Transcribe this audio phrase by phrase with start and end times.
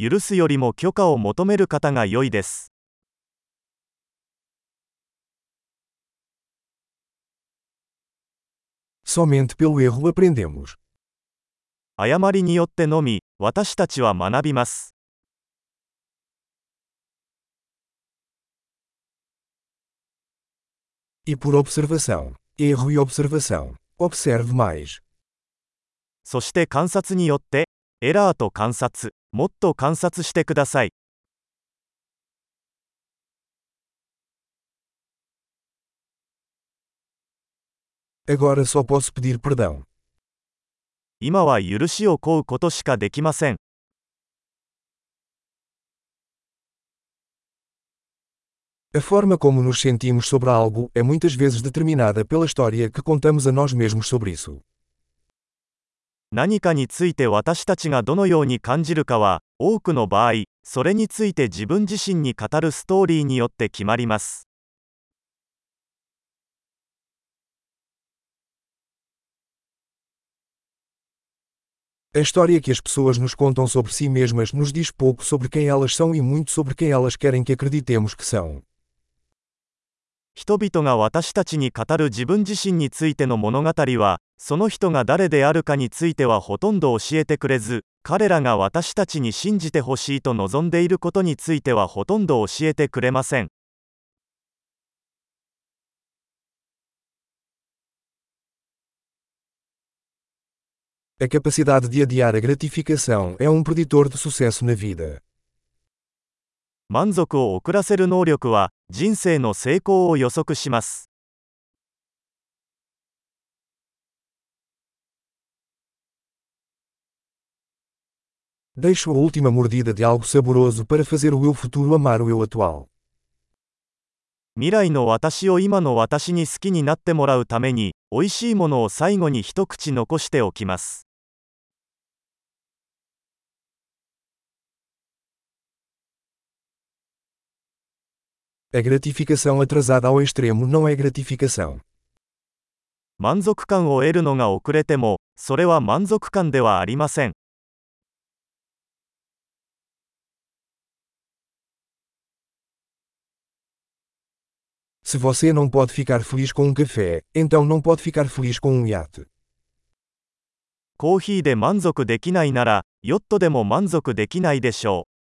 [0.00, 2.72] 許すよりも許可を求める方が良いです
[11.96, 14.94] 誤りによってのみ私たちは学びます
[21.24, 21.32] そ
[26.40, 27.64] して観察によって
[28.00, 30.92] エラーと観察もっと観察してください。
[38.26, 39.84] Agora só posso pedir perdão.
[41.20, 43.56] 今は許しを請うことしかできません。
[48.94, 53.52] A forma como nos sentimos sobre algo é muitas vezes determinada pela história que contamos a
[53.52, 54.62] nós mesmos sobre isso.
[56.30, 64.46] 何かについて私たちがどのように感じるかは多くの場合それについて自分自身に語るストーリーによって決まります
[72.14, 75.66] A história que as pessoas nos contam sobre si mesmas nos diz pouco sobre quem
[75.66, 78.62] elas são e muito sobre quem elas querem que acreditemos que são.
[80.38, 93.48] 人々が私たちに語る自分自身についての物語はその人が誰であるかについてはほとんど教えてくれず彼らが私たちに信じてほしいと望んでいることについてはほとんど教えてくれません
[101.20, 105.20] A capacidade de adiar a gratificação é um preditor de sucesso na vida.
[106.88, 111.10] 満足を遅らせる能力は人生の成功を予測します
[118.78, 122.40] Deixo a última mordida de algo saboroso para fazer o eu futuro amar o eu
[122.40, 122.86] atual.
[124.54, 131.07] 未来の私を今の私に好きになってもらうために、美味しいものを最後に一口残しておきます。
[138.74, 141.80] A gratificação atrasada ao extremo não é gratificação.
[143.16, 147.32] 満足感を得るのが遅れても、それは満足感ではありません。
[155.02, 158.84] Se você não pode ficar feliz com um café, então não pode ficar feliz com um
[158.86, 159.26] iate.
[160.98, 165.17] コーヒーで満足できないなら、ヨットでも満足できないでしょう。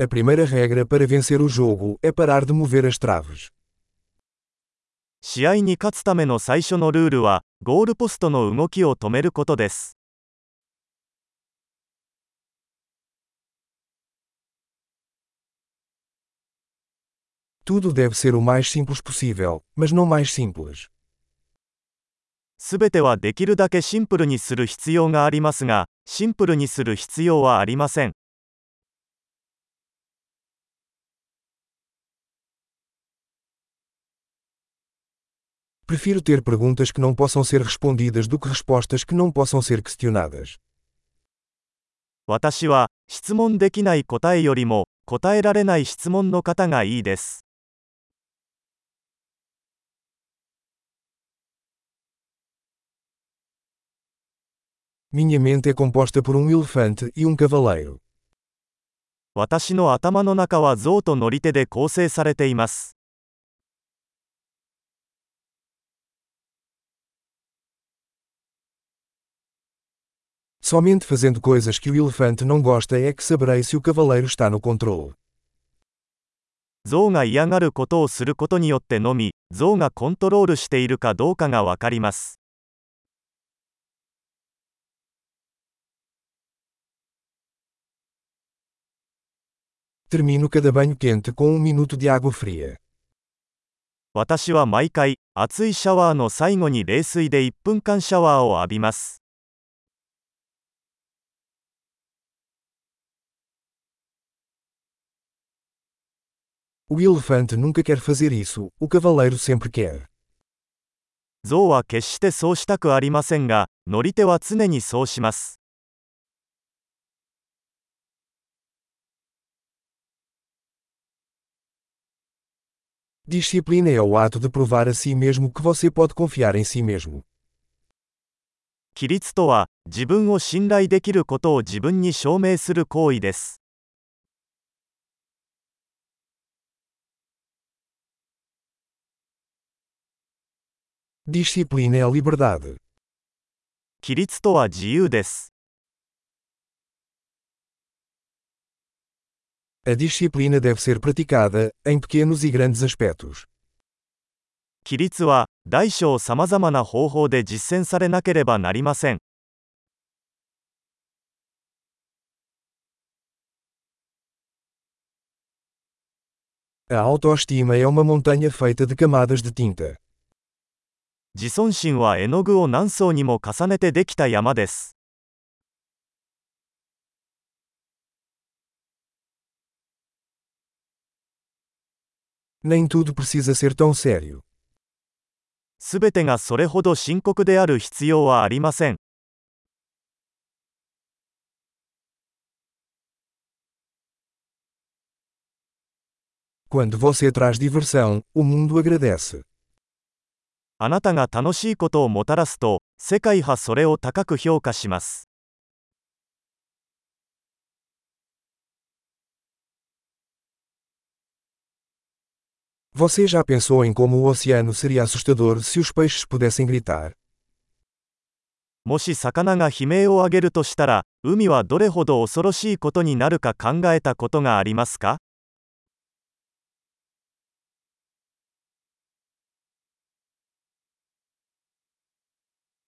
[0.00, 3.50] A primeira regra para vencer o jogo é parar de mover as traves.
[5.24, 9.92] 試合に勝つための最初のルールは、ゴールポストの動きを止めることです。
[17.64, 20.88] Tudo deve ser o mais simples possível, mas não mais simples.
[35.92, 39.82] Prefiro ter perguntas que não possam ser respondidas do que respostas que não possam ser
[39.82, 40.56] questionadas.
[42.26, 47.40] 私は質問できない答えよりも答えられない質問の方がいいです。
[55.12, 58.00] Minha mente é composta por um elefante e um cavaleiro.
[70.64, 74.48] Somente fazendo coisas que o elefante não gosta é que saberei se o cavaleiro está
[74.48, 75.12] no controle.
[76.84, 82.38] 象が嫌がることをすることによってのみ、象がコントロールしているかどうかがわかります。
[90.10, 92.76] Termino cada banho quente com um minuto de água fria.
[94.14, 99.21] 私は毎回、熱いシャワーの最後に冷水で1分間シャワーを浴びます。
[106.94, 110.06] O elefante nunca quer fazer isso, o cavaleiro sempre quer.
[111.42, 115.58] 象は決してそうしたくありませんが、乗り手は常にそうします。
[123.26, 127.24] Disciplina é o ato de provar a si mesmo que você pode confiar em si mesmo.
[128.94, 133.61] 規律とは、自分を信頼できることを自分に証明する行為です。
[141.24, 142.74] Disciplina é a liberdade.
[144.02, 145.52] 規律とは自由です。
[149.84, 153.46] A disciplina deve ser praticada, em pequenos e grandes aspectos.
[154.84, 159.20] 規律は大小さまざまな方法で実践されなければなりません。
[166.90, 169.96] A autoestima é uma montanha feita de camadas de tinta.
[171.34, 174.94] 自尊心は絵の具を何層にも重ねてできた山です
[185.78, 188.96] すべてがそれほど深刻である必要はありません。
[196.70, 199.42] Quando você traz diversão, o mundo agradece.
[200.84, 205.28] あなたが楽しいことをもたらすと世界はそれを高く評価します
[212.96, 217.12] Você já pensou em como o oceano seria assustador se os peixes pudessem gritar?
[218.84, 225.18] もし魚が悲鳴を上げるとしたら、海はどれほど恐ろしいことになるか考えたことがありますか